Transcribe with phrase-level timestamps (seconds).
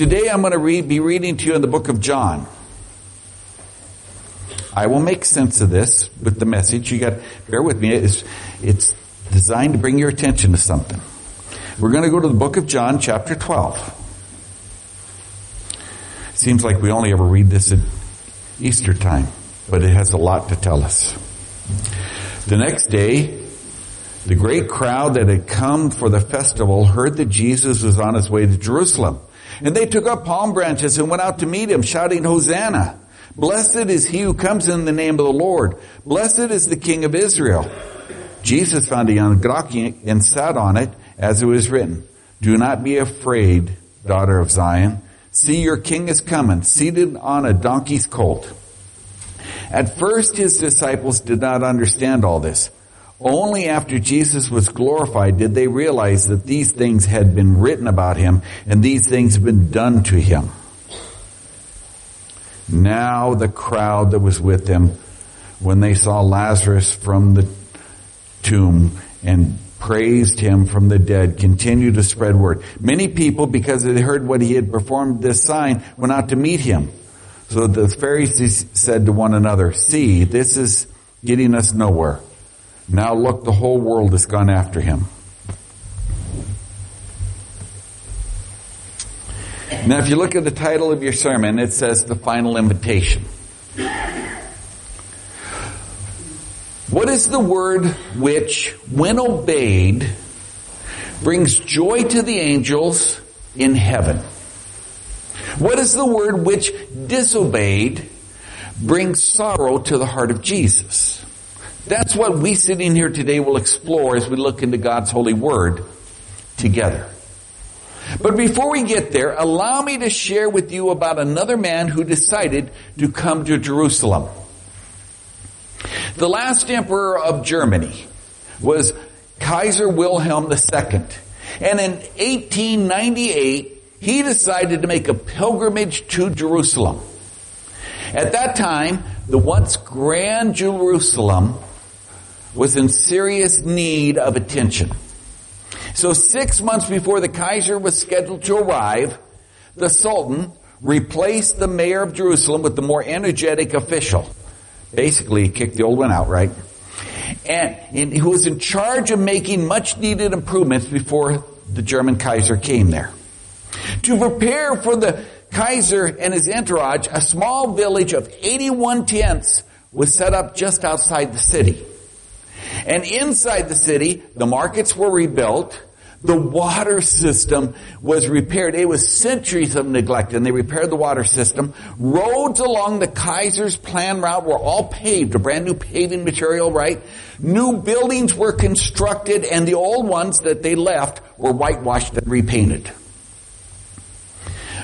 [0.00, 2.46] Today I'm going to read, be reading to you in the book of John.
[4.72, 6.90] I will make sense of this with the message.
[6.90, 7.18] You got,
[7.50, 7.92] bear with me.
[7.92, 8.24] It's,
[8.62, 8.94] it's
[9.30, 10.98] designed to bring your attention to something.
[11.78, 13.76] We're going to go to the book of John, chapter 12.
[16.32, 17.80] Seems like we only ever read this at
[18.58, 19.26] Easter time,
[19.68, 21.12] but it has a lot to tell us.
[22.46, 23.38] The next day,
[24.24, 28.30] the great crowd that had come for the festival heard that Jesus was on his
[28.30, 29.20] way to Jerusalem.
[29.62, 32.98] And they took up palm branches and went out to meet him, shouting, Hosanna!
[33.36, 35.76] Blessed is he who comes in the name of the Lord.
[36.04, 37.70] Blessed is the King of Israel.
[38.42, 42.06] Jesus found a young donkey and sat on it, as it was written,
[42.40, 45.02] Do not be afraid, daughter of Zion.
[45.32, 48.52] See, your king is coming, seated on a donkey's colt.
[49.70, 52.70] At first, his disciples did not understand all this.
[53.20, 58.16] Only after Jesus was glorified did they realize that these things had been written about
[58.16, 60.48] him and these things had been done to him.
[62.66, 64.96] Now the crowd that was with him,
[65.58, 67.46] when they saw Lazarus from the
[68.42, 72.62] tomb and praised him from the dead, continued to spread word.
[72.80, 76.60] Many people, because they heard what he had performed this sign, went out to meet
[76.60, 76.90] him.
[77.48, 80.86] So the Pharisees said to one another, see, this is
[81.22, 82.20] getting us nowhere.
[82.92, 85.04] Now look, the whole world has gone after him.
[89.86, 93.24] Now if you look at the title of your sermon, it says the final invitation.
[96.90, 100.10] What is the word which, when obeyed,
[101.22, 103.20] brings joy to the angels
[103.54, 104.18] in heaven?
[105.58, 106.72] What is the word which
[107.06, 108.08] disobeyed
[108.82, 111.24] brings sorrow to the heart of Jesus?
[111.86, 115.84] That's what we sitting here today will explore as we look into God's holy word
[116.56, 117.08] together.
[118.20, 122.04] But before we get there, allow me to share with you about another man who
[122.04, 124.28] decided to come to Jerusalem.
[126.16, 128.04] The last emperor of Germany
[128.60, 128.92] was
[129.38, 131.02] Kaiser Wilhelm II.
[131.60, 137.00] And in 1898, he decided to make a pilgrimage to Jerusalem.
[138.12, 141.58] At that time, the once grand Jerusalem
[142.54, 144.90] was in serious need of attention.
[145.94, 149.18] So six months before the Kaiser was scheduled to arrive,
[149.76, 154.28] the Sultan replaced the mayor of Jerusalem with the more energetic official.
[154.94, 156.50] Basically, he kicked the old one out, right?
[157.46, 162.56] And, and who was in charge of making much needed improvements before the German Kaiser
[162.56, 163.12] came there.
[164.02, 169.62] To prepare for the Kaiser and his entourage, a small village of 81 tents
[169.92, 171.84] was set up just outside the city.
[172.86, 175.80] And inside the city, the markets were rebuilt.
[176.22, 178.74] The water system was repaired.
[178.74, 181.72] It was centuries of neglect and they repaired the water system.
[181.98, 187.00] Roads along the Kaiser's plan route were all paved, a brand new paving material, right?
[187.38, 192.90] New buildings were constructed and the old ones that they left were whitewashed and repainted.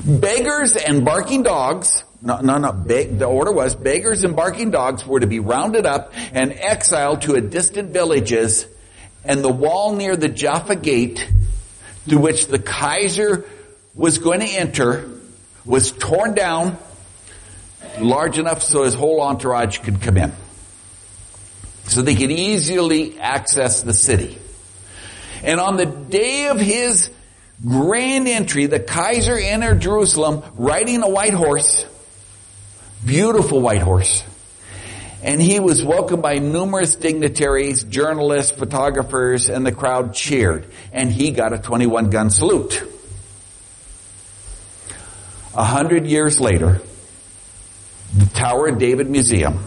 [0.07, 2.73] Beggars and barking dogs no, no, no.
[2.73, 7.35] The order was beggars and barking dogs were to be rounded up and exiled to
[7.35, 8.67] a distant villages
[9.25, 11.31] and the wall near the Jaffa gate
[12.09, 13.45] through which the Kaiser
[13.95, 15.09] was going to enter
[15.65, 16.79] was torn down
[18.01, 20.33] large enough so his whole entourage could come in.
[21.85, 24.39] So they could easily access the city.
[25.43, 27.11] And on the day of his
[27.65, 31.87] grand entry, the Kaiser entered Jerusalem riding a white horse
[33.07, 34.25] Beautiful white horse.
[35.23, 40.67] And he was welcomed by numerous dignitaries, journalists, photographers, and the crowd cheered.
[40.93, 42.83] And he got a 21 gun salute.
[45.55, 46.81] A hundred years later,
[48.15, 49.61] the Tower of David Museum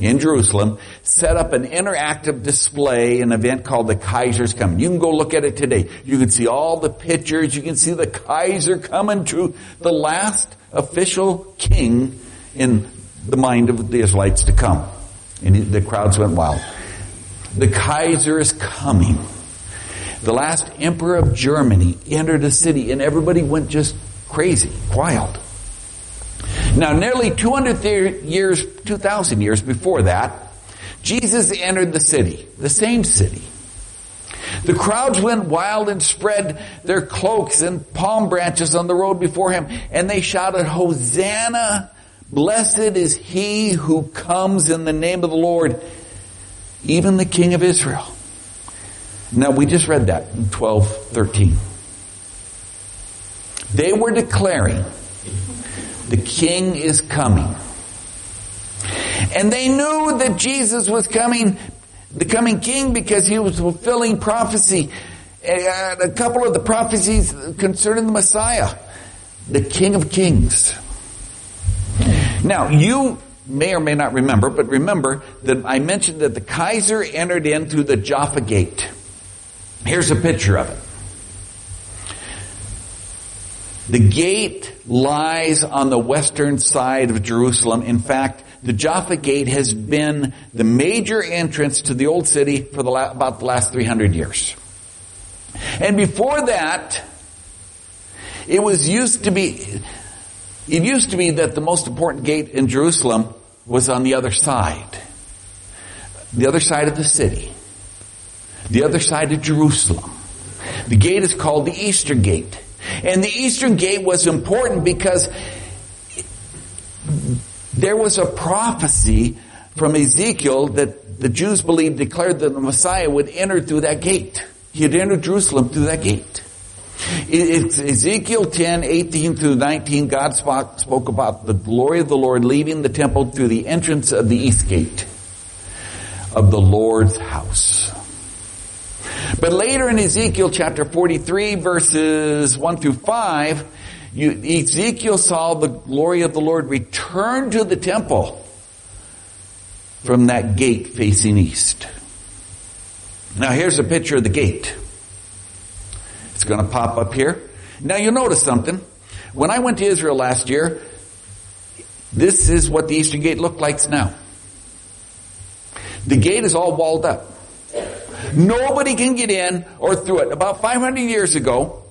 [0.00, 4.80] in Jerusalem set up an interactive display, an event called the Kaiser's Coming.
[4.80, 5.88] You can go look at it today.
[6.04, 7.54] You can see all the pictures.
[7.54, 12.18] You can see the Kaiser coming to the last official king
[12.54, 12.88] in
[13.26, 14.88] the mind of the Israelites to come.
[15.44, 16.60] And the crowds went wild.
[17.56, 19.18] The Kaiser is coming.
[20.22, 23.94] The last emperor of Germany entered a city and everybody went just
[24.28, 25.38] crazy, wild.
[26.76, 30.48] Now nearly 200 years, 2,000 years before that,
[31.02, 33.42] Jesus entered the city, the same city.
[34.64, 39.52] The crowds went wild and spread their cloaks and palm branches on the road before
[39.52, 41.90] him and they shouted, Hosanna
[42.34, 45.80] Blessed is he who comes in the name of the Lord,
[46.84, 48.06] even the King of Israel.
[49.30, 51.56] Now we just read that in 12, 13.
[53.74, 54.84] They were declaring,
[56.08, 57.54] the king is coming.
[59.34, 61.56] And they knew that Jesus was coming,
[62.14, 64.90] the coming king because he was fulfilling prophecy.
[65.46, 68.76] Uh, a couple of the prophecies concerning the Messiah,
[69.48, 70.74] the King of Kings.
[72.42, 77.02] Now, you may or may not remember, but remember that I mentioned that the Kaiser
[77.02, 78.88] entered in through the Jaffa Gate.
[79.84, 80.78] Here's a picture of it.
[83.88, 87.82] The gate lies on the western side of Jerusalem.
[87.82, 92.82] In fact, the Jaffa Gate has been the major entrance to the old city for
[92.82, 94.56] the la- about the last 300 years.
[95.80, 97.02] And before that,
[98.48, 99.60] it was used to be,
[100.66, 103.34] it used to be that the most important gate in Jerusalem
[103.66, 104.98] was on the other side.
[106.32, 107.52] The other side of the city.
[108.70, 110.10] The other side of Jerusalem.
[110.88, 112.58] The gate is called the Easter Gate.
[113.02, 115.28] And the Eastern Gate was important because
[117.74, 119.36] there was a prophecy
[119.76, 124.44] from Ezekiel that the Jews believed declared that the Messiah would enter through that gate.
[124.72, 126.42] He had entered Jerusalem through that gate.
[127.28, 132.82] It's Ezekiel 10, 18 through 19, God spoke about the glory of the Lord leaving
[132.82, 135.04] the temple through the entrance of the east gate
[136.34, 137.92] of the Lord's house.
[139.40, 143.64] But later in Ezekiel chapter 43 verses 1 through 5,
[144.14, 148.44] you, Ezekiel saw the glory of the Lord return to the temple
[150.02, 151.88] from that gate facing east.
[153.38, 154.74] Now here's a picture of the gate.
[156.34, 157.40] It's going to pop up here.
[157.80, 158.80] Now you'll notice something.
[159.32, 160.80] When I went to Israel last year,
[162.12, 164.14] this is what the Eastern Gate looked like now.
[166.06, 167.33] The gate is all walled up.
[168.36, 170.32] Nobody can get in or through it.
[170.32, 171.82] About 500 years ago,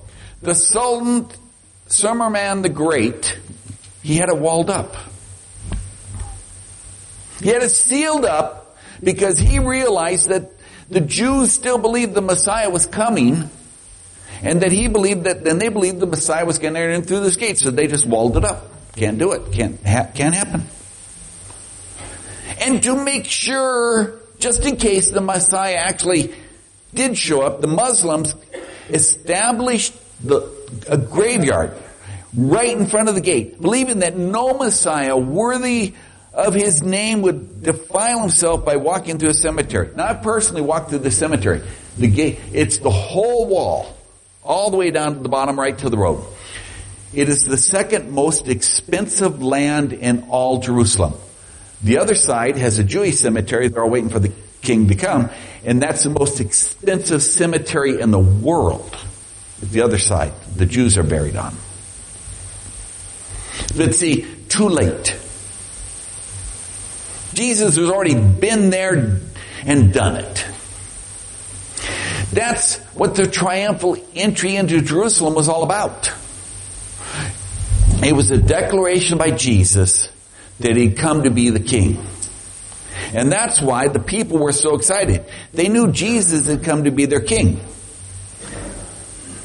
[0.42, 1.28] the Sultan
[1.86, 3.38] Suleiman the Great,
[4.02, 4.94] he had it walled up.
[7.40, 10.52] He had it sealed up because he realized that
[10.88, 13.50] the Jews still believed the Messiah was coming
[14.42, 17.02] and that he believed that, then they believed the Messiah was going to enter in
[17.02, 18.70] through this gate, so they just walled it up.
[18.94, 19.52] Can't do it.
[19.52, 20.64] Can't, ha- can't happen.
[22.60, 26.34] And to make sure, just in case the Messiah actually
[26.92, 28.34] did show up, the Muslims
[28.90, 30.46] established the,
[30.86, 31.72] a graveyard
[32.36, 35.94] right in front of the gate, believing that no Messiah worthy
[36.34, 39.88] of his name would defile himself by walking through a cemetery.
[39.96, 41.62] Now I personally walked through the cemetery.
[41.96, 43.96] The gate, it's the whole wall,
[44.42, 46.22] all the way down to the bottom right to the road.
[47.14, 51.14] It is the second most expensive land in all Jerusalem.
[51.84, 53.68] The other side has a Jewish cemetery.
[53.68, 54.32] They're all waiting for the
[54.62, 55.28] king to come.
[55.64, 58.96] And that's the most expensive cemetery in the world.
[59.62, 61.54] The other side, the Jews are buried on.
[63.76, 65.14] But see, too late.
[67.34, 69.20] Jesus has already been there
[69.66, 70.46] and done it.
[72.32, 76.10] That's what the triumphal entry into Jerusalem was all about.
[78.02, 80.08] It was a declaration by Jesus
[80.60, 82.04] that he'd come to be the king.
[83.12, 85.24] And that's why the people were so excited.
[85.52, 87.60] They knew Jesus had come to be their king.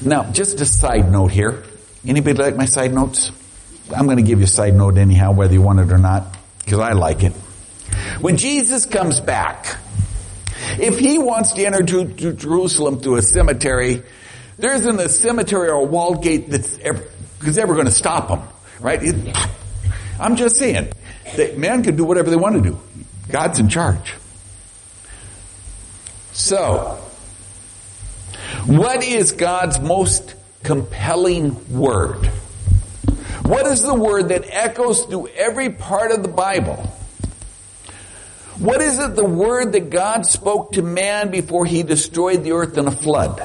[0.01, 1.63] Now, just a side note here.
[2.07, 3.31] Anybody like my side notes?
[3.93, 6.37] I'm going to give you a side note anyhow, whether you want it or not,
[6.63, 7.33] because I like it.
[8.21, 9.77] When Jesus comes back,
[10.79, 14.03] if he wants to enter to, Jerusalem through a cemetery,
[14.57, 17.03] there isn't a cemetery or a walled gate that's ever,
[17.45, 18.41] ever going to stop him,
[18.79, 19.01] right?
[19.01, 19.35] It,
[20.19, 20.91] I'm just saying
[21.35, 22.79] that man can do whatever they want to do.
[23.29, 24.15] God's in charge.
[26.31, 26.99] So,
[28.65, 32.25] what is God's most compelling word?
[33.43, 36.75] What is the word that echoes through every part of the Bible?
[38.57, 42.77] What is it the word that God spoke to man before he destroyed the earth
[42.77, 43.39] in a flood?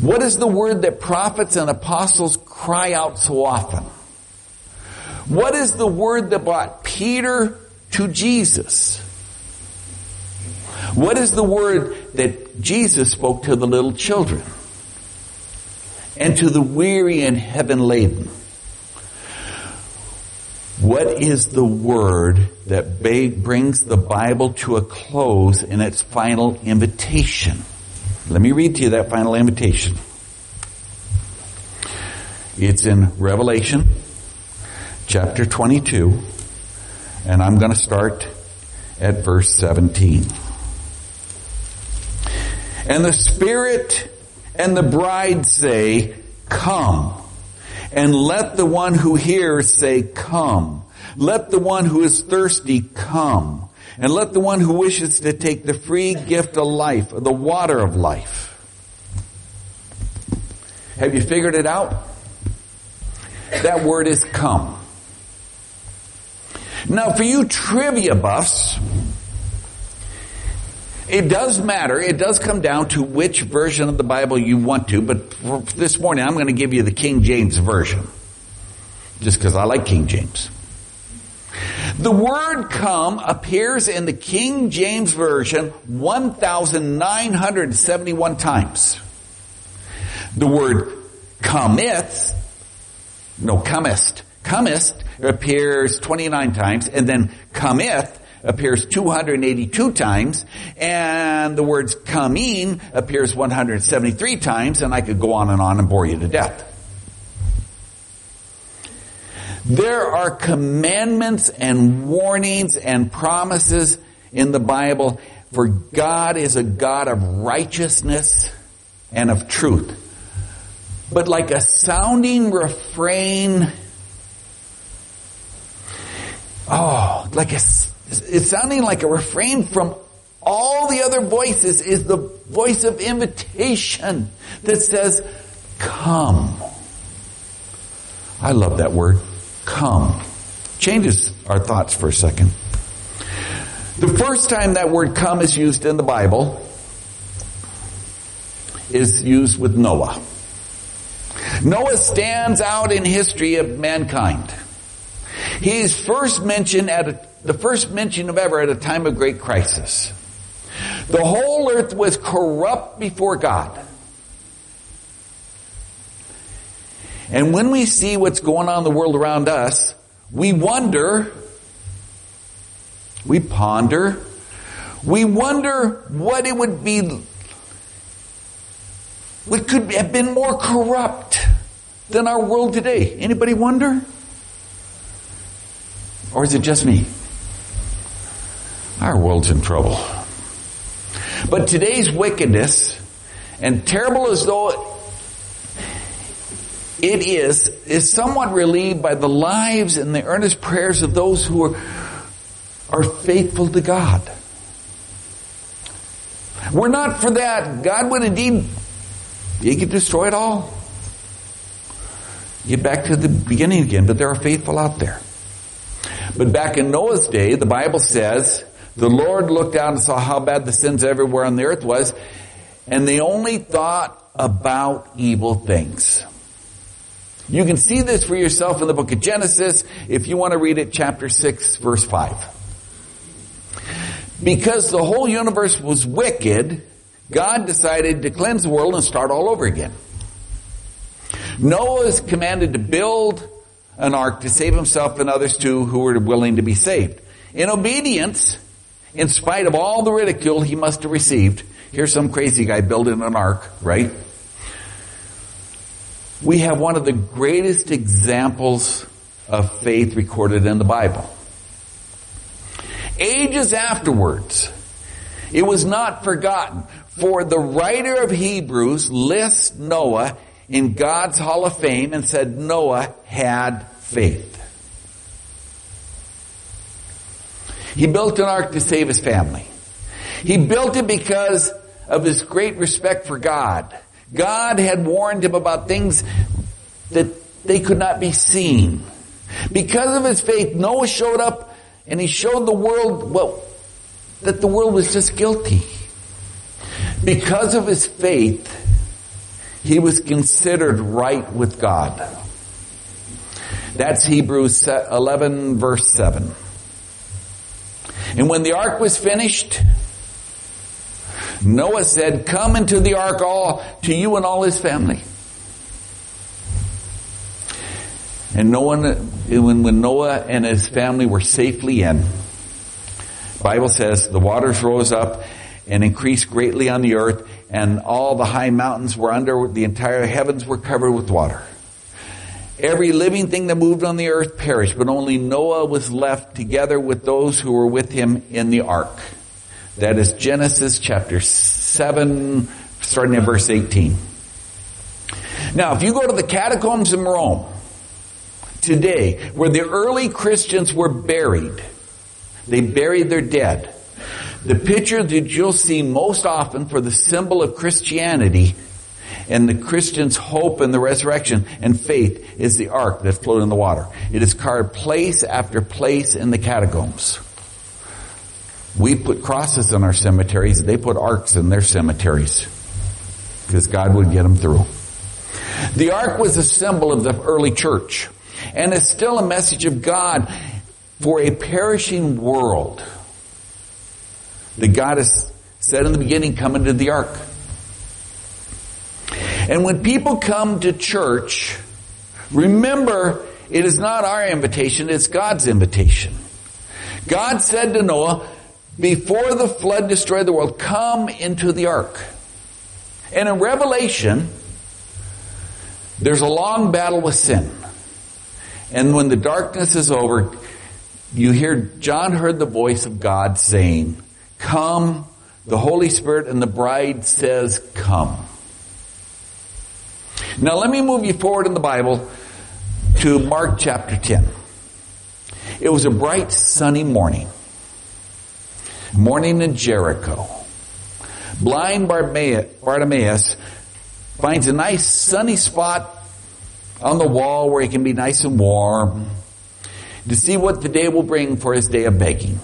[0.00, 3.84] What is the word that prophets and apostles cry out so often?
[5.28, 7.58] What is the word that brought Peter
[7.92, 8.98] to Jesus?
[10.94, 14.42] What is the word that Jesus spoke to the little children?
[16.16, 18.30] And to the weary and heaven laden?
[20.80, 27.58] What is the word that brings the Bible to a close in its final invitation?
[28.28, 29.96] Let me read to you that final invitation.
[32.56, 33.88] It's in Revelation
[35.16, 36.22] chapter 22
[37.24, 38.28] and I'm going to start
[39.00, 40.26] at verse 17.
[42.86, 44.10] And the Spirit
[44.56, 46.16] and the bride say,
[46.50, 47.14] come.
[47.92, 50.84] And let the one who hears say, come.
[51.16, 53.70] Let the one who is thirsty come.
[53.96, 57.78] And let the one who wishes to take the free gift of life, the water
[57.78, 58.52] of life.
[60.98, 62.06] Have you figured it out?
[63.62, 64.82] That word is come.
[66.88, 68.78] Now for you trivia buffs,
[71.08, 72.00] it does matter.
[72.00, 75.30] It does come down to which version of the Bible you want to, but
[75.74, 78.06] this morning I'm going to give you the King James Version.
[79.20, 80.50] Just because I like King James.
[81.98, 89.00] The word come appears in the King James Version 1,971 times.
[90.36, 90.92] The word
[91.40, 92.34] cometh,
[93.38, 100.46] no, comest, comest appears 29 times, and then cometh appears 282 times,
[100.76, 105.88] and the words coming appears 173 times, and I could go on and on and
[105.88, 106.72] bore you to death.
[109.64, 113.98] There are commandments and warnings and promises
[114.32, 115.20] in the Bible
[115.52, 118.50] for God is a God of righteousness
[119.12, 120.02] and of truth.
[121.12, 123.72] But like a sounding refrain,
[126.68, 129.94] oh, like a, it's sounding like a refrain from
[130.42, 134.30] all the other voices is the voice of invitation
[134.62, 135.22] that says,
[135.78, 136.56] come.
[138.40, 139.18] I love that word
[139.64, 140.22] come.
[140.78, 142.52] Changes our thoughts for a second.
[143.98, 146.62] The first time that word come is used in the Bible
[148.90, 150.22] is used with Noah.
[151.64, 154.54] Noah stands out in history of mankind.
[155.60, 159.40] He's first mentioned at a, the first mention of ever at a time of great
[159.40, 160.12] crisis.
[161.08, 163.80] The whole earth was corrupt before God.
[167.30, 169.94] And when we see what's going on in the world around us,
[170.30, 171.32] we wonder,
[173.24, 174.24] we ponder,
[175.04, 177.00] we wonder what it would be,
[179.46, 181.38] what could have been more corrupt
[182.10, 183.14] than our world today.
[183.14, 184.02] Anybody wonder?
[186.36, 187.06] Or is it just me?
[189.00, 189.98] Our world's in trouble.
[191.48, 193.00] But today's wickedness,
[193.58, 194.98] and terrible as though
[197.00, 201.72] it is, is somewhat relieved by the lives and the earnest prayers of those who
[201.72, 201.80] are,
[202.90, 204.30] are faithful to God.
[206.70, 207.82] We're not for that.
[207.82, 208.62] God would indeed,
[209.62, 210.70] he could destroy it all.
[212.68, 215.22] Get back to the beginning again, but there are faithful out there.
[216.36, 218.64] But back in Noah's day, the Bible says,
[218.96, 222.14] the Lord looked down and saw how bad the sins everywhere on the earth was,
[222.86, 226.24] and they only thought about evil things.
[227.48, 230.58] You can see this for yourself in the book of Genesis if you want to
[230.58, 232.54] read it chapter 6 verse 5.
[234.42, 236.82] Because the whole universe was wicked,
[237.30, 239.92] God decided to cleanse the world and start all over again.
[241.58, 243.48] Noah is commanded to build
[243.98, 247.20] an ark to save himself and others too who were willing to be saved.
[247.54, 248.58] In obedience,
[249.14, 251.62] in spite of all the ridicule he must have received,
[251.92, 254.10] here's some crazy guy building an ark, right?
[256.42, 259.06] we have one of the greatest examples
[259.48, 261.28] of faith recorded in the Bible.
[263.18, 264.70] Ages afterwards,
[265.52, 270.36] it was not forgotten, for the writer of Hebrews lists Noah
[270.68, 274.54] in God's Hall of Fame and said Noah had faith.
[277.94, 279.66] He built an ark to save his family.
[280.42, 281.72] He built it because
[282.08, 283.96] of his great respect for God.
[284.34, 286.22] God had warned him about things
[287.10, 287.28] that
[287.64, 289.02] they could not be seen.
[289.72, 291.74] Because of his faith, Noah showed up
[292.06, 293.62] and he showed the world, well,
[294.42, 295.82] that the world was just guilty.
[297.24, 298.85] Because of his faith,
[299.86, 302.18] he was considered right with God.
[303.94, 306.50] That's Hebrews 11 verse 7.
[308.36, 309.80] And when the ark was finished,
[311.64, 315.22] Noah said, come into the ark all, to you and all his family.
[318.54, 322.24] And no one, when, Noah and his family were safely in,
[323.62, 325.42] Bible says the waters rose up
[325.86, 330.26] and increased greatly on the earth and all the high mountains were under, the entire
[330.26, 331.62] heavens were covered with water.
[332.78, 337.00] Every living thing that moved on the earth perished, but only Noah was left together
[337.00, 339.18] with those who were with him in the ark.
[339.96, 342.68] That is Genesis chapter 7,
[343.00, 344.16] starting at verse 18.
[345.74, 347.66] Now, if you go to the catacombs in Rome,
[348.86, 351.82] today, where the early Christians were buried.
[352.68, 353.92] They buried their dead.
[354.64, 358.74] The picture that you'll see most often for the symbol of Christianity
[359.48, 363.68] and the Christian's hope in the resurrection and faith is the ark that floated in
[363.68, 364.06] the water.
[364.32, 367.38] It is carved place after place in the catacombs.
[368.98, 370.82] We put crosses in our cemeteries.
[370.82, 372.66] They put arks in their cemeteries
[373.66, 374.84] because God would get them through.
[375.94, 378.28] The ark was a symbol of the early church
[378.74, 380.52] and it's still a message of God
[381.20, 383.02] for a perishing world
[384.78, 387.38] that God has said in the beginning, come into the ark.
[389.68, 391.78] And when people come to church,
[392.50, 396.34] remember it is not our invitation, it's God's invitation.
[397.26, 398.48] God said to Noah,
[398.98, 402.20] before the flood destroyed the world, come into the ark.
[403.32, 404.48] And in Revelation,
[406.18, 407.70] there's a long battle with sin.
[408.92, 410.52] And when the darkness is over,
[411.34, 414.22] you hear, John heard the voice of God saying,
[414.58, 415.26] come,
[415.66, 418.46] the Holy Spirit and the bride says, come.
[420.58, 422.28] Now let me move you forward in the Bible
[423.16, 424.46] to Mark chapter 10.
[425.80, 427.48] It was a bright sunny morning.
[429.14, 430.46] Morning in Jericho.
[431.60, 433.56] Blind Bartimaeus
[434.38, 436.14] finds a nice sunny spot
[437.00, 439.30] on the wall where he can be nice and warm
[440.28, 442.58] to see what the day will bring for his day of begging.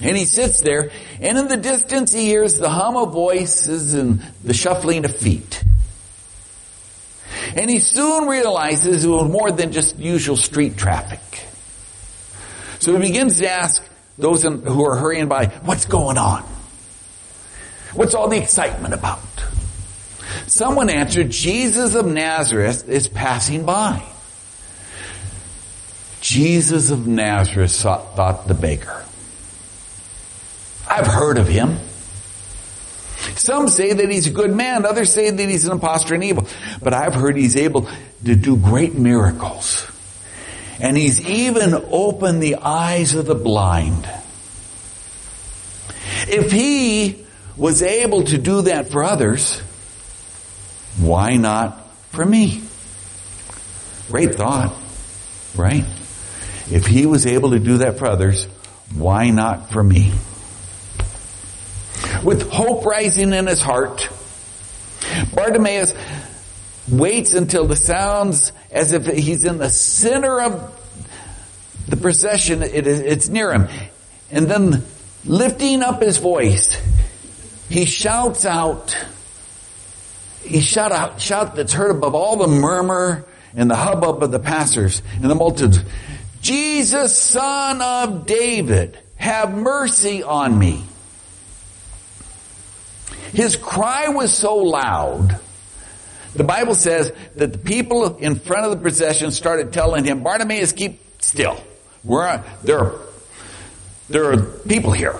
[0.00, 4.20] And he sits there, and in the distance he hears the hum of voices and
[4.44, 5.64] the shuffling of feet.
[7.56, 11.20] And he soon realizes it was more than just usual street traffic.
[12.80, 13.82] So he begins to ask
[14.18, 16.42] those who are hurrying by, what's going on?
[17.94, 19.20] What's all the excitement about?
[20.46, 24.02] Someone answered, Jesus of Nazareth is passing by.
[26.20, 29.05] Jesus of Nazareth thought the beggar.
[30.88, 31.78] I've heard of him.
[33.34, 36.46] Some say that he's a good man, others say that he's an impostor and evil.
[36.82, 37.88] But I've heard he's able
[38.24, 39.86] to do great miracles.
[40.80, 44.08] And he's even opened the eyes of the blind.
[46.28, 47.24] If he
[47.56, 49.60] was able to do that for others,
[50.98, 52.62] why not for me?
[54.08, 54.76] Great thought,
[55.56, 55.84] right?
[56.70, 58.46] If he was able to do that for others,
[58.94, 60.12] why not for me?
[62.26, 64.08] With hope rising in his heart,
[65.32, 65.94] Bartimaeus
[66.88, 70.76] waits until the sounds as if he's in the center of
[71.86, 73.68] the procession, it is, it's near him.
[74.32, 74.82] And then
[75.24, 76.76] lifting up his voice,
[77.68, 78.98] he shouts out,
[80.42, 84.40] he shout out, shout that's heard above all the murmur and the hubbub of the
[84.40, 85.78] passers and the multitudes.
[86.42, 90.82] Jesus, son of David, have mercy on me.
[93.32, 95.40] His cry was so loud,
[96.34, 100.72] the Bible says that the people in front of the procession started telling him, Bartimaeus,
[100.72, 101.58] keep still.
[102.04, 103.00] We're, there, are,
[104.08, 105.18] there are people here.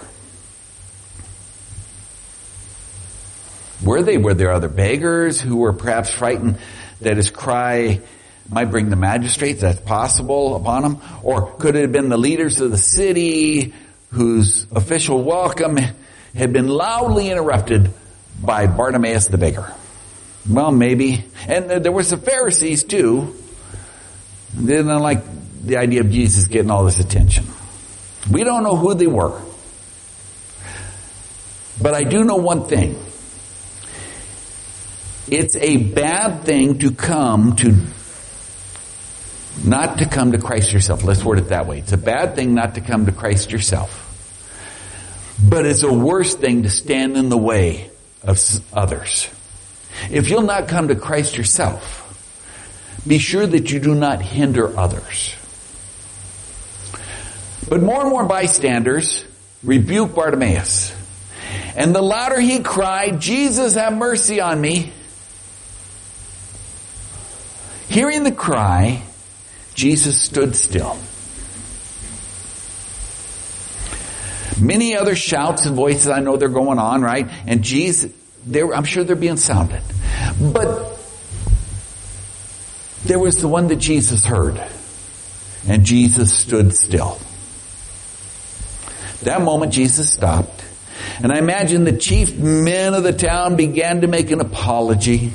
[3.83, 4.19] Were they?
[4.19, 6.59] Were there other beggars who were perhaps frightened
[7.01, 8.01] that his cry
[8.49, 9.63] might bring the magistrates?
[9.63, 10.99] That's possible upon him.
[11.23, 13.75] Or could it have been the leaders of the city
[14.11, 15.79] whose official welcome
[16.37, 17.91] had been loudly interrupted
[18.41, 19.73] by Bartimaeus the beggar?
[20.49, 21.25] Well, maybe.
[21.49, 23.35] And there were some Pharisees too.
[24.55, 25.23] They didn't like
[25.63, 27.47] the idea of Jesus getting all this attention.
[28.31, 29.41] We don't know who they were.
[31.81, 33.03] But I do know one thing.
[35.29, 37.77] It's a bad thing to come to,
[39.65, 41.03] not to come to Christ yourself.
[41.03, 41.79] Let's word it that way.
[41.79, 44.06] It's a bad thing not to come to Christ yourself.
[45.43, 47.91] But it's a worse thing to stand in the way
[48.23, 48.41] of
[48.73, 49.29] others.
[50.11, 52.03] If you'll not come to Christ yourself,
[53.07, 55.35] be sure that you do not hinder others.
[57.69, 59.25] But more and more bystanders
[59.63, 60.95] rebuke Bartimaeus.
[61.77, 64.93] And the louder he cried, Jesus have mercy on me,
[67.89, 69.03] Hearing the cry,
[69.75, 70.99] Jesus stood still.
[74.61, 77.29] Many other shouts and voices, I know they're going on, right?
[77.47, 78.13] And Jesus,
[78.53, 79.83] I'm sure they're being sounded.
[80.41, 80.99] But
[83.05, 84.63] there was the one that Jesus heard.
[85.69, 87.19] And Jesus stood still.
[89.23, 90.65] That moment Jesus stopped.
[91.23, 95.33] And I imagine the chief men of the town began to make an apology.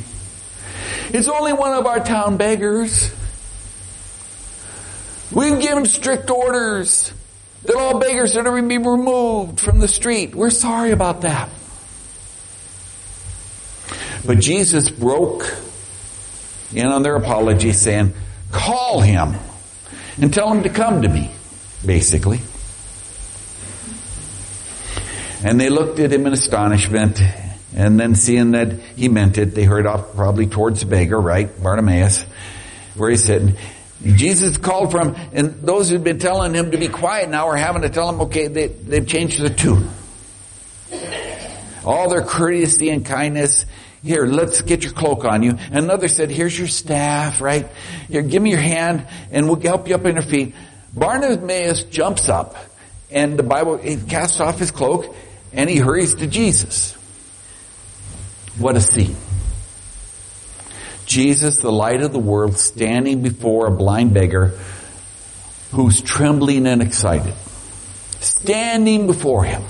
[1.10, 3.14] It's only one of our town beggars.
[5.32, 7.14] We've given strict orders
[7.64, 10.36] that all beggars are to be removed from the street.
[10.36, 11.50] We're sorry about that.
[14.26, 15.56] But Jesus broke
[16.74, 18.14] in on their apology saying,
[18.52, 19.36] call him
[20.20, 21.32] and tell him to come to me,
[21.86, 22.40] basically.
[25.44, 27.20] And they looked at him in astonishment
[27.76, 31.50] and then seeing that he meant it, they hurried off probably towards the beggar, right?
[31.62, 32.24] Bartimaeus,
[32.96, 33.56] where he's sitting.
[34.04, 37.84] Jesus called from, and those who'd been telling him to be quiet now are having
[37.84, 39.90] to tell him, okay, they, they've changed the tune.
[41.86, 43.66] All their courtesy and kindness,
[44.04, 45.58] here, let's get your cloak on you.
[45.72, 47.68] Another said, here's your staff, right?
[48.08, 50.56] Here, give me your hand and we'll help you up on your feet.
[50.94, 52.56] Bartimaeus jumps up
[53.12, 55.16] and the Bible, he casts off his cloak
[55.54, 56.94] and he hurries to Jesus.
[58.58, 59.16] What a scene.
[61.12, 64.58] Jesus, the light of the world, standing before a blind beggar
[65.72, 67.34] who's trembling and excited.
[68.22, 69.62] Standing before him.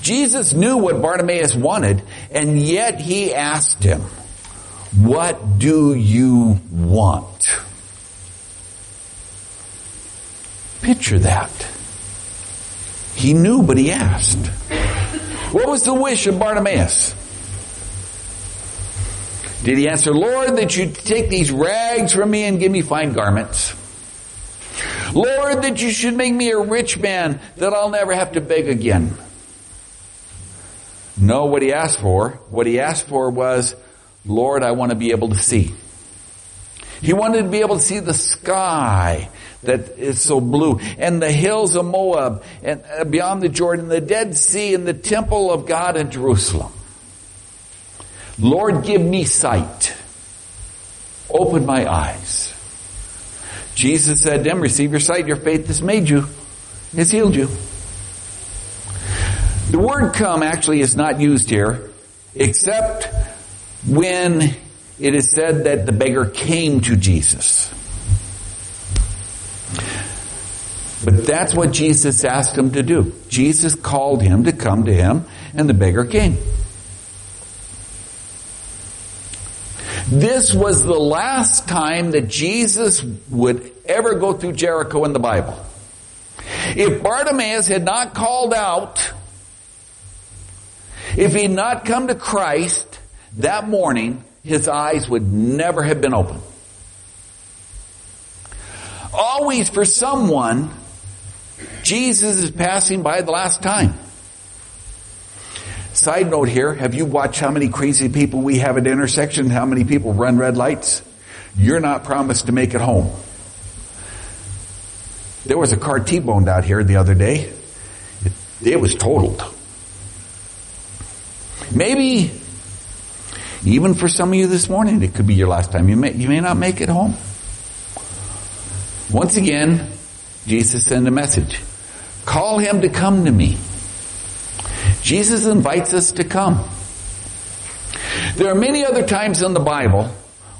[0.00, 4.00] Jesus knew what Bartimaeus wanted, and yet he asked him,
[4.96, 7.60] what do you want?
[10.80, 11.50] Picture that.
[13.16, 14.46] He knew, but he asked.
[15.52, 17.17] What was the wish of Bartimaeus?
[19.62, 23.12] Did he answer, Lord, that you take these rags from me and give me fine
[23.12, 23.74] garments?
[25.12, 28.68] Lord, that you should make me a rich man that I'll never have to beg
[28.68, 29.16] again.
[31.20, 33.74] No, what he asked for, what he asked for was,
[34.24, 35.74] Lord, I want to be able to see.
[37.00, 39.30] He wanted to be able to see the sky
[39.62, 44.00] that is so blue and the hills of Moab and uh, beyond the Jordan, the
[44.00, 46.72] Dead Sea and the temple of God in Jerusalem.
[48.38, 49.96] Lord, give me sight.
[51.30, 52.54] Open my eyes.
[53.74, 56.26] Jesus said to him, receive your sight, your faith has made you,
[56.96, 57.48] has healed you.
[59.70, 61.90] The word come actually is not used here,
[62.34, 63.08] except
[63.86, 64.56] when
[64.98, 67.72] it is said that the beggar came to Jesus.
[71.04, 73.12] But that's what Jesus asked him to do.
[73.28, 76.38] Jesus called him to come to him, and the beggar came.
[80.10, 85.58] This was the last time that Jesus would ever go through Jericho in the Bible.
[86.74, 89.12] If Bartimaeus had not called out,
[91.14, 92.98] if he had not come to Christ
[93.36, 96.40] that morning, his eyes would never have been open.
[99.12, 100.70] Always for someone,
[101.82, 103.92] Jesus is passing by the last time.
[105.98, 109.66] Side note here, have you watched how many crazy people we have at intersections, how
[109.66, 111.02] many people run red lights?
[111.56, 113.10] You're not promised to make it home.
[115.44, 117.52] There was a car T-boned out here the other day.
[118.24, 118.32] It,
[118.62, 119.42] it was totaled.
[121.74, 122.30] Maybe,
[123.64, 125.88] even for some of you this morning, it could be your last time.
[125.88, 127.16] You may, you may not make it home.
[129.10, 129.90] Once again,
[130.46, 131.60] Jesus sent a message.
[132.24, 133.58] Call him to come to me.
[135.08, 136.68] Jesus invites us to come.
[138.36, 140.04] There are many other times in the Bible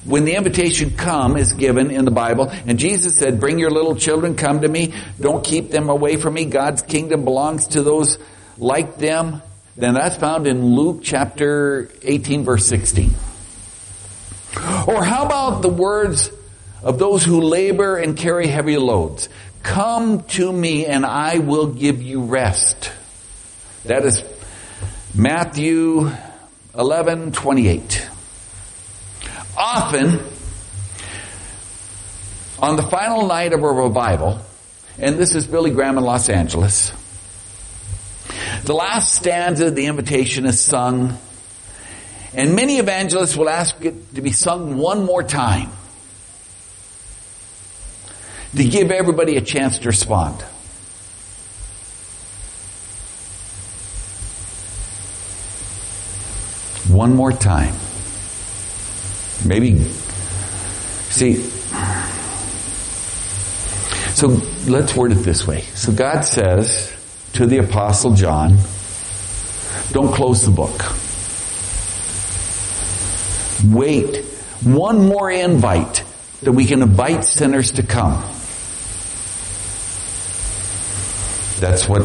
[0.07, 3.95] when the invitation come is given in the Bible and Jesus said, bring your little
[3.95, 4.95] children, come to me.
[5.21, 6.47] Don't keep them away from me.
[6.47, 8.17] God's kingdom belongs to those
[8.57, 9.43] like them.
[9.77, 13.11] Then that's found in Luke chapter 18 verse 16.
[14.87, 16.33] Or how about the words
[16.83, 19.29] of those who labor and carry heavy loads?
[19.63, 22.93] Come to me and I will give you rest.
[23.85, 24.25] That is
[25.19, 26.13] Matthew
[26.79, 28.09] 11, 28.
[29.57, 30.21] Often,
[32.61, 34.39] on the final night of a revival,
[34.97, 36.93] and this is Billy Graham in Los Angeles,
[38.63, 41.19] the last stanza of the invitation is sung,
[42.33, 45.73] and many evangelists will ask it to be sung one more time
[48.55, 50.45] to give everybody a chance to respond.
[56.99, 57.77] One more time.
[59.47, 59.79] Maybe,
[61.11, 61.37] see,
[64.17, 64.27] so
[64.67, 65.61] let's word it this way.
[65.77, 66.93] So God says
[67.35, 68.59] to the apostle John,
[69.93, 70.77] don't close the book.
[73.73, 74.25] Wait
[74.65, 76.03] one more invite
[76.43, 78.21] that we can invite sinners to come.
[81.61, 82.03] That's what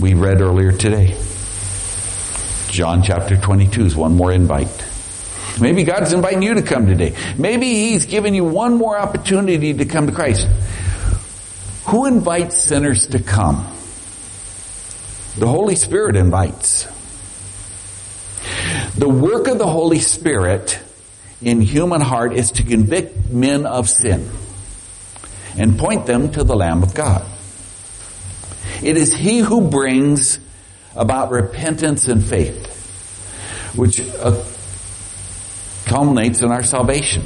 [0.00, 1.16] we read earlier today.
[2.78, 4.84] John chapter 22 is one more invite.
[5.60, 7.12] Maybe God's inviting you to come today.
[7.36, 10.46] Maybe He's giving you one more opportunity to come to Christ.
[11.86, 13.66] Who invites sinners to come?
[15.38, 16.84] The Holy Spirit invites.
[18.94, 20.78] The work of the Holy Spirit
[21.42, 24.30] in human heart is to convict men of sin
[25.56, 27.26] and point them to the Lamb of God.
[28.84, 30.38] It is He who brings
[30.94, 32.66] about repentance and faith,
[33.76, 34.42] which uh,
[35.86, 37.22] culminates in our salvation.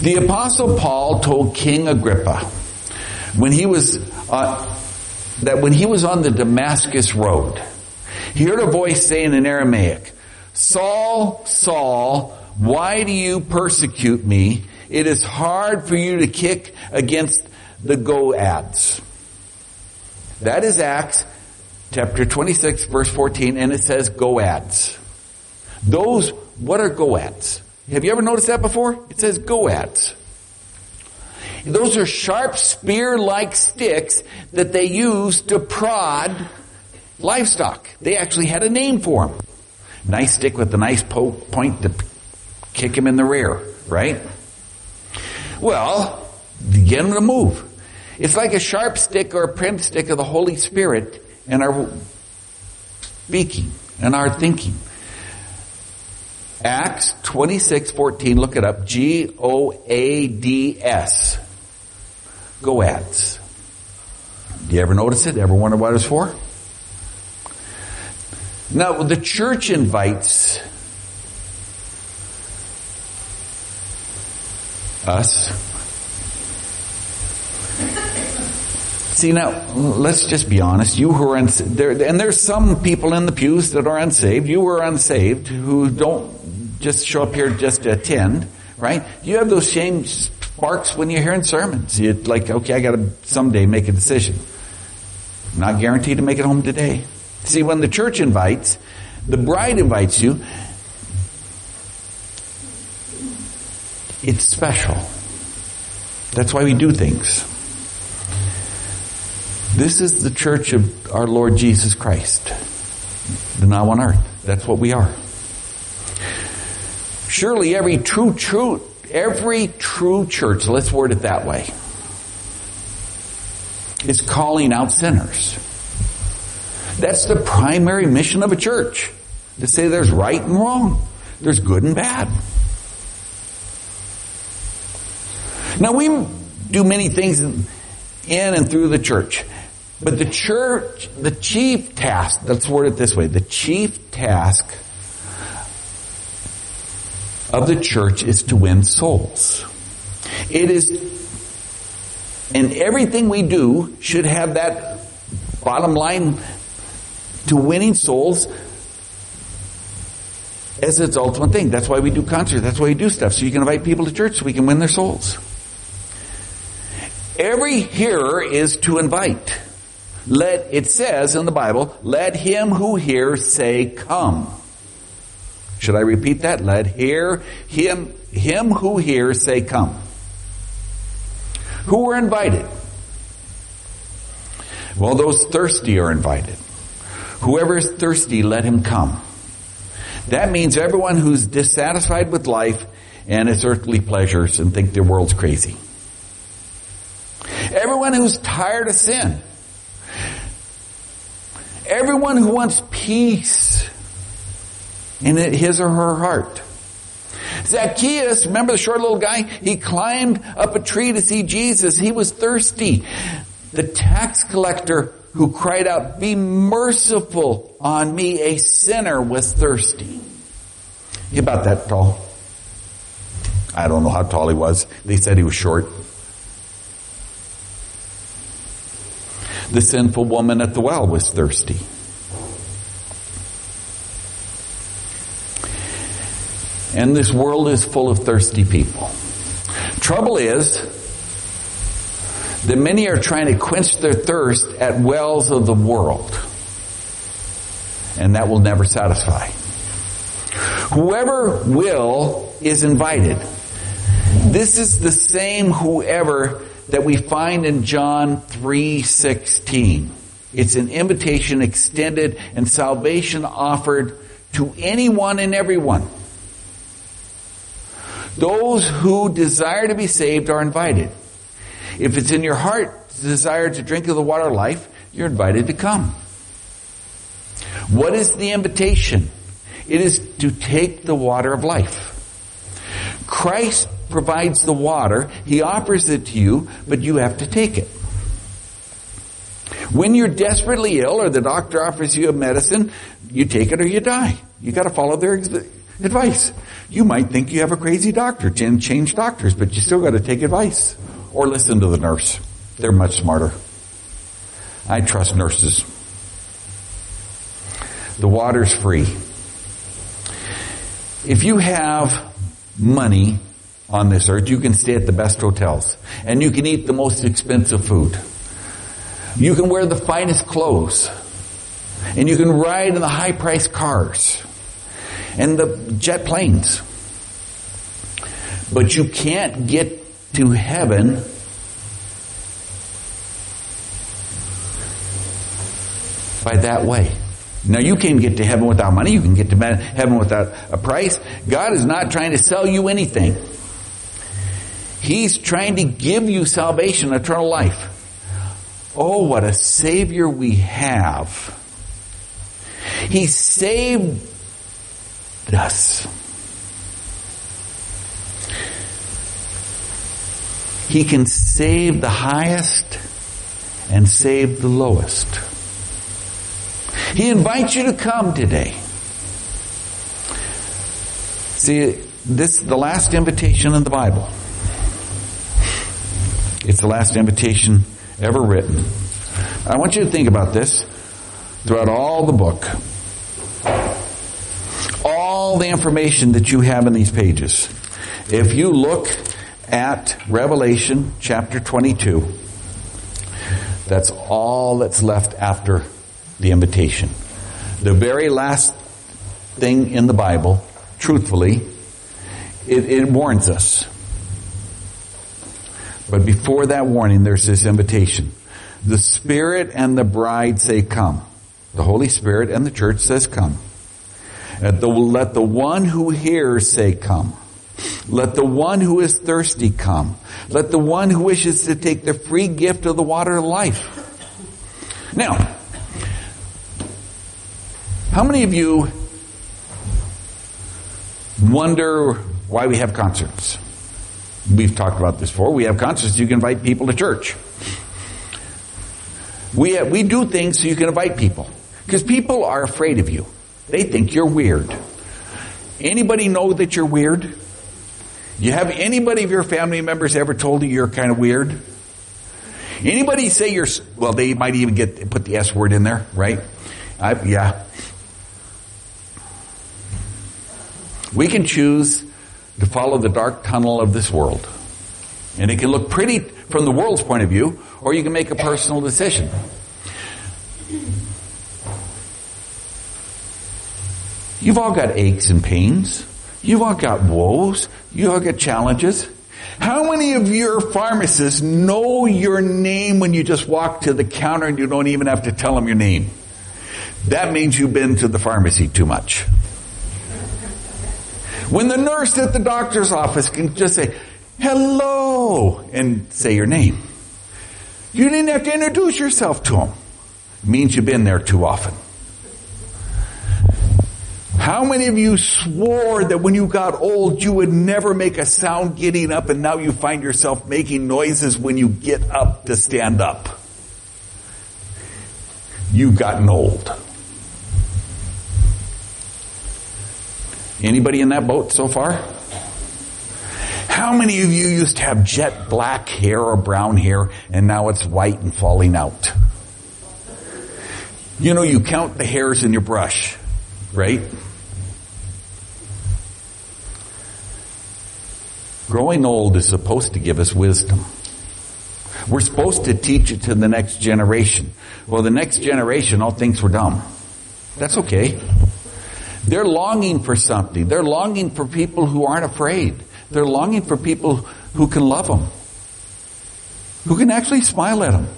[0.00, 2.38] The apostle Paul told King Agrippa
[3.36, 3.98] when he was
[4.30, 4.78] uh,
[5.42, 7.60] that when he was on the Damascus road,
[8.34, 10.12] he heard a voice saying in Aramaic,
[10.52, 14.64] Saul, Saul, why do you persecute me?
[14.88, 17.46] It is hard for you to kick against
[17.82, 19.00] the goads.
[20.40, 21.24] That is Acts
[21.90, 24.98] chapter 26 verse 14 and it says goads.
[25.82, 27.62] Those, what are goads?
[27.90, 29.04] Have you ever noticed that before?
[29.10, 30.14] It says goads.
[31.64, 34.22] Those are sharp spear-like sticks
[34.52, 36.48] that they used to prod
[37.18, 37.88] livestock.
[38.00, 39.40] They actually had a name for them.
[40.06, 41.92] Nice stick with a nice po- point to
[42.72, 44.20] kick him in the rear, right?
[45.60, 46.30] Well,
[46.70, 47.67] get him to move.
[48.18, 51.88] It's like a sharp stick or a print stick of the Holy Spirit in our
[53.26, 54.74] speaking and our thinking.
[56.64, 58.84] Acts 26, 14, look it up.
[58.84, 59.38] G-O-A-D-S.
[62.60, 63.38] Goads.
[64.66, 65.36] Do you ever notice it?
[65.38, 66.34] Ever wonder what it's for?
[68.70, 70.58] Now, the church invites
[75.06, 75.67] us.
[79.18, 80.96] See now, let's just be honest.
[80.96, 84.46] You who are unsaved, there, and there's some people in the pews that are unsaved.
[84.46, 89.02] You are unsaved who don't just show up here just to attend, right?
[89.24, 91.98] You have those same sparks when you're hearing sermons.
[91.98, 94.36] You're like, okay, I got to someday make a decision.
[95.54, 97.02] I'm not guaranteed to make it home today.
[97.42, 98.78] See, when the church invites,
[99.26, 100.38] the bride invites you,
[104.22, 104.94] it's special.
[106.36, 107.57] That's why we do things.
[109.78, 112.52] This is the church of our Lord Jesus Christ.
[113.60, 114.42] The now on earth.
[114.42, 115.14] That's what we are.
[117.28, 121.60] Surely every true, true, every true church, let's word it that way,
[124.04, 125.54] is calling out sinners.
[126.98, 129.12] That's the primary mission of a church.
[129.60, 131.06] To say there's right and wrong.
[131.40, 132.26] There's good and bad.
[135.80, 136.08] Now we
[136.68, 137.64] do many things in
[138.26, 139.44] and through the church.
[140.00, 144.64] But the church, the chief task, let's word it this way, the chief task
[147.52, 149.64] of the church is to win souls.
[150.50, 150.90] It is,
[152.54, 155.00] and everything we do should have that
[155.64, 156.38] bottom line
[157.48, 158.46] to winning souls
[160.80, 161.70] as its ultimate thing.
[161.70, 162.62] That's why we do concerts.
[162.62, 163.32] That's why we do stuff.
[163.32, 165.36] So you can invite people to church so we can win their souls.
[167.36, 169.58] Every hearer is to invite.
[170.28, 174.52] Let, it says in the Bible, let him who hears say, come.
[175.78, 176.60] Should I repeat that?
[176.60, 179.98] Let hear him, him who hears say, come.
[181.86, 182.66] Who were invited?
[184.98, 186.56] Well, those thirsty are invited.
[187.40, 189.22] Whoever is thirsty, let him come.
[190.28, 192.84] That means everyone who's dissatisfied with life
[193.26, 195.76] and its earthly pleasures and think the world's crazy.
[197.72, 199.40] Everyone who's tired of sin.
[201.88, 203.88] Everyone who wants peace
[205.20, 206.62] in his or her heart.
[207.64, 209.42] Zacchaeus, remember the short little guy?
[209.42, 211.96] He climbed up a tree to see Jesus.
[211.96, 213.04] He was thirsty.
[213.72, 220.20] The tax collector who cried out, be merciful on me, a sinner was thirsty.
[221.30, 222.18] He about that tall.
[223.74, 224.86] I don't know how tall he was.
[225.04, 225.86] They said he was short.
[229.70, 231.76] The sinful woman at the well was thirsty.
[236.98, 239.10] And this world is full of thirsty people.
[240.00, 240.80] Trouble is
[242.66, 246.30] that many are trying to quench their thirst at wells of the world.
[248.18, 249.48] And that will never satisfy.
[250.94, 253.38] Whoever will is invited.
[254.50, 260.10] This is the same whoever that we find in John 3:16.
[260.52, 264.18] It's an invitation extended and salvation offered
[264.54, 266.08] to anyone and everyone.
[268.36, 271.10] Those who desire to be saved are invited.
[271.98, 275.26] If it's in your heart to desire to drink of the water of life, you're
[275.26, 276.14] invited to come.
[277.90, 279.30] What is the invitation?
[279.88, 282.14] It is to take the water of life.
[283.26, 285.30] Christ provides the water.
[285.44, 287.88] He offers it to you, but you have to take it.
[289.92, 292.92] When you're desperately ill or the doctor offers you a medicine,
[293.30, 294.38] you take it or you die.
[294.60, 296.52] You gotta follow their advice.
[296.90, 300.42] You might think you have a crazy doctor, change doctors, but you still gotta take
[300.42, 300.96] advice.
[301.32, 302.38] Or listen to the nurse.
[302.76, 303.52] They're much smarter.
[304.88, 305.84] I trust nurses.
[308.18, 309.06] The water's free.
[311.26, 312.34] If you have
[312.78, 313.38] money
[313.90, 315.96] on this earth, you can stay at the best hotels.
[316.24, 318.18] And you can eat the most expensive food.
[319.36, 321.10] You can wear the finest clothes.
[322.16, 324.42] And you can ride in the high priced cars.
[325.36, 326.82] And the jet planes.
[328.72, 331.22] But you can't get to heaven
[336.44, 337.14] by that way.
[337.66, 339.12] Now you can get to heaven without money.
[339.12, 341.18] You can get to heaven without a price.
[341.48, 343.36] God is not trying to sell you anything.
[345.08, 348.92] He's trying to give you salvation, eternal life.
[348.94, 351.48] Oh, what a savior we have.
[353.08, 354.20] He saved
[355.54, 356.06] us.
[360.90, 362.98] He can save the highest
[363.90, 365.40] and save the lowest.
[367.14, 368.72] He invites you to come today.
[371.56, 371.92] See,
[372.26, 374.28] this is the last invitation in the Bible.
[376.68, 377.84] It's the last invitation
[378.20, 378.84] ever written.
[379.66, 380.84] I want you to think about this
[381.62, 382.62] throughout all the book.
[385.02, 387.70] All the information that you have in these pages.
[388.30, 389.08] If you look
[389.66, 392.34] at Revelation chapter 22.
[393.86, 395.84] That's all that's left after
[396.38, 397.08] the invitation.
[397.80, 398.74] The very last
[399.56, 400.62] thing in the Bible,
[400.98, 401.62] truthfully,
[402.66, 403.86] it, it warns us.
[406.10, 408.32] But before that warning, there's this invitation.
[408.84, 411.24] The Spirit and the bride say, come.
[411.74, 413.58] The Holy Spirit and the church says, come.
[414.60, 417.36] The, let the one who hears say, come.
[418.08, 420.16] Let the one who is thirsty come.
[420.48, 423.94] Let the one who wishes to take the free gift of the water of life.
[425.14, 425.56] Now,
[428.10, 428.90] how many of you
[431.40, 432.14] wonder
[432.48, 433.58] why we have concerts?
[434.54, 435.52] We've talked about this before.
[435.52, 437.36] We have concerts, you can invite people to church.
[439.54, 441.48] We, have, we do things so you can invite people.
[441.84, 443.26] Because people are afraid of you.
[443.68, 444.74] They think you're weird.
[445.80, 447.34] Anybody know that you're weird?
[448.38, 451.60] You have anybody of your family members ever told you you're kind of weird?
[452.80, 456.40] Anybody say you're, well, they might even get, put the S word in there, right?
[457.00, 457.64] I, yeah.
[461.14, 462.04] We can choose
[462.60, 464.46] to follow the dark tunnel of this world.
[465.38, 468.30] And it can look pretty from the world's point of view, or you can make
[468.30, 469.30] a personal decision.
[474.40, 476.06] You've all got aches and pains.
[476.42, 477.68] You've all got woes.
[477.92, 479.08] You all got challenges.
[479.58, 484.46] How many of your pharmacists know your name when you just walk to the counter
[484.46, 486.10] and you don't even have to tell them your name?
[487.08, 489.24] That means you've been to the pharmacy too much.
[491.50, 493.98] When the nurse at the doctor's office can just say,
[494.38, 496.82] hello, and say your name.
[497.92, 499.72] You didn't have to introduce yourself to them.
[500.42, 501.74] It means you've been there too often.
[504.38, 508.24] How many of you swore that when you got old you would never make a
[508.24, 512.56] sound getting up and now you find yourself making noises when you get up to
[512.56, 513.40] stand up?
[515.72, 516.72] You've gotten old.
[520.62, 521.92] Anybody in that boat so far?
[523.68, 527.68] How many of you used to have jet black hair or brown hair and now
[527.68, 529.12] it's white and falling out?
[531.20, 533.16] You know, you count the hairs in your brush,
[533.72, 534.00] right?
[538.66, 540.84] Growing old is supposed to give us wisdom.
[542.08, 544.52] We're supposed to teach it to the next generation.
[544.86, 546.82] Well, the next generation all thinks we're dumb.
[547.56, 548.20] That's okay.
[549.28, 550.68] They're longing for something.
[550.68, 552.82] They're longing for people who aren't afraid.
[553.10, 554.16] They're longing for people
[554.54, 555.26] who can love them.
[556.84, 558.08] Who can actually smile at them.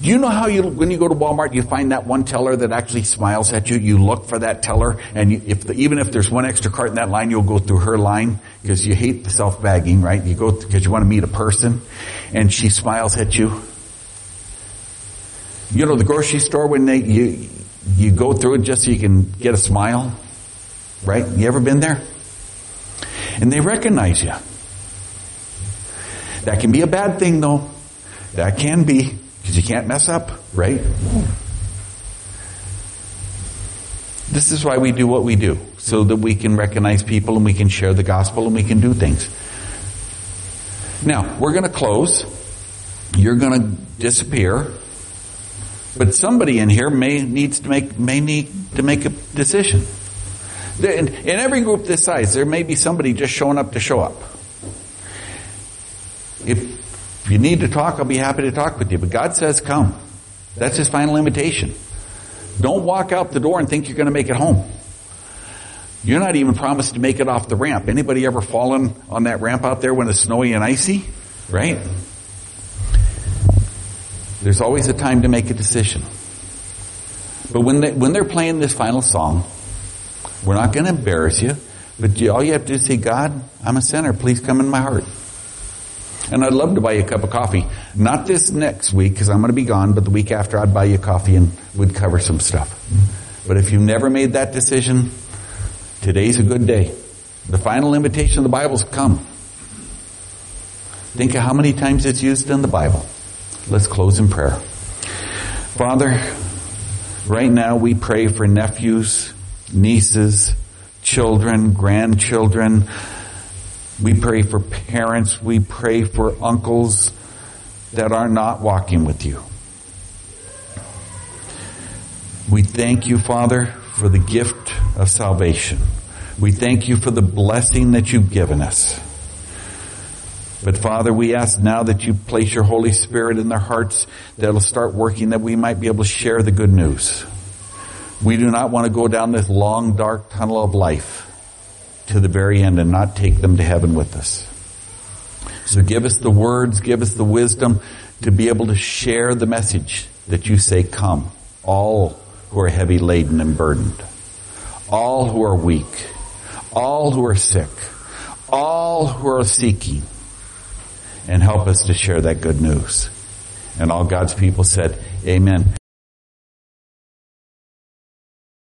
[0.00, 2.54] Do you know how you, when you go to Walmart, you find that one teller
[2.54, 3.78] that actually smiles at you?
[3.78, 6.90] You look for that teller, and you, if the, even if there's one extra cart
[6.90, 10.22] in that line, you'll go through her line because you hate the self bagging, right?
[10.22, 11.80] You go because you want to meet a person,
[12.34, 13.62] and she smiles at you.
[15.70, 17.48] You know the grocery store when they you
[17.96, 20.14] you go through it just so you can get a smile,
[21.04, 21.26] right?
[21.26, 22.02] You ever been there?
[23.40, 24.32] And they recognize you.
[26.44, 27.68] That can be a bad thing, though.
[28.34, 30.80] That can be because you can't mess up, right?
[34.28, 37.44] This is why we do what we do, so that we can recognize people and
[37.44, 39.30] we can share the gospel and we can do things.
[41.04, 42.24] Now, we're going to close.
[43.16, 43.68] You're going to
[43.98, 44.72] disappear.
[45.96, 49.82] But somebody in here may needs to make may need to make a decision.
[50.82, 54.14] In, every group this size, there may be somebody just showing up to show up.
[56.44, 56.76] If
[57.26, 58.98] if you need to talk, I'll be happy to talk with you.
[58.98, 59.98] But God says come.
[60.54, 61.74] That's His final invitation.
[62.60, 64.64] Don't walk out the door and think you're going to make it home.
[66.04, 67.88] You're not even promised to make it off the ramp.
[67.88, 71.04] Anybody ever fallen on that ramp out there when it's snowy and icy?
[71.50, 71.80] Right?
[74.40, 76.02] There's always a time to make a decision.
[77.52, 79.44] But when they, when they're playing this final song,
[80.46, 81.56] we're not going to embarrass you,
[81.98, 84.12] but all you have to do is say, God, I'm a sinner.
[84.12, 85.04] Please come in my heart.
[86.30, 87.66] And I'd love to buy you a cup of coffee.
[87.94, 90.74] Not this next week because I'm going to be gone, but the week after I'd
[90.74, 92.72] buy you coffee and we'd cover some stuff.
[93.46, 95.10] But if you've never made that decision,
[96.02, 96.94] today's a good day.
[97.48, 99.18] The final invitation of the Bible's come.
[101.14, 103.06] Think of how many times it's used in the Bible.
[103.68, 104.56] Let's close in prayer.
[105.76, 106.20] Father,
[107.26, 109.32] right now we pray for nephews,
[109.72, 110.54] nieces,
[111.02, 112.88] children, grandchildren,
[114.02, 115.40] we pray for parents.
[115.40, 117.12] We pray for uncles
[117.92, 119.42] that are not walking with you.
[122.50, 125.78] We thank you, Father, for the gift of salvation.
[126.38, 129.00] We thank you for the blessing that you've given us.
[130.62, 134.06] But Father, we ask now that you place your Holy Spirit in their hearts
[134.36, 137.24] that'll start working that we might be able to share the good news.
[138.24, 141.22] We do not want to go down this long, dark tunnel of life
[142.08, 144.46] to the very end and not take them to heaven with us.
[145.66, 147.80] So give us the words, give us the wisdom
[148.22, 151.30] to be able to share the message that you say, come,
[151.62, 154.02] all who are heavy laden and burdened,
[154.88, 156.08] all who are weak,
[156.72, 157.68] all who are sick,
[158.48, 160.02] all who are seeking,
[161.28, 163.10] and help us to share that good news.
[163.78, 165.76] And all God's people said, Amen.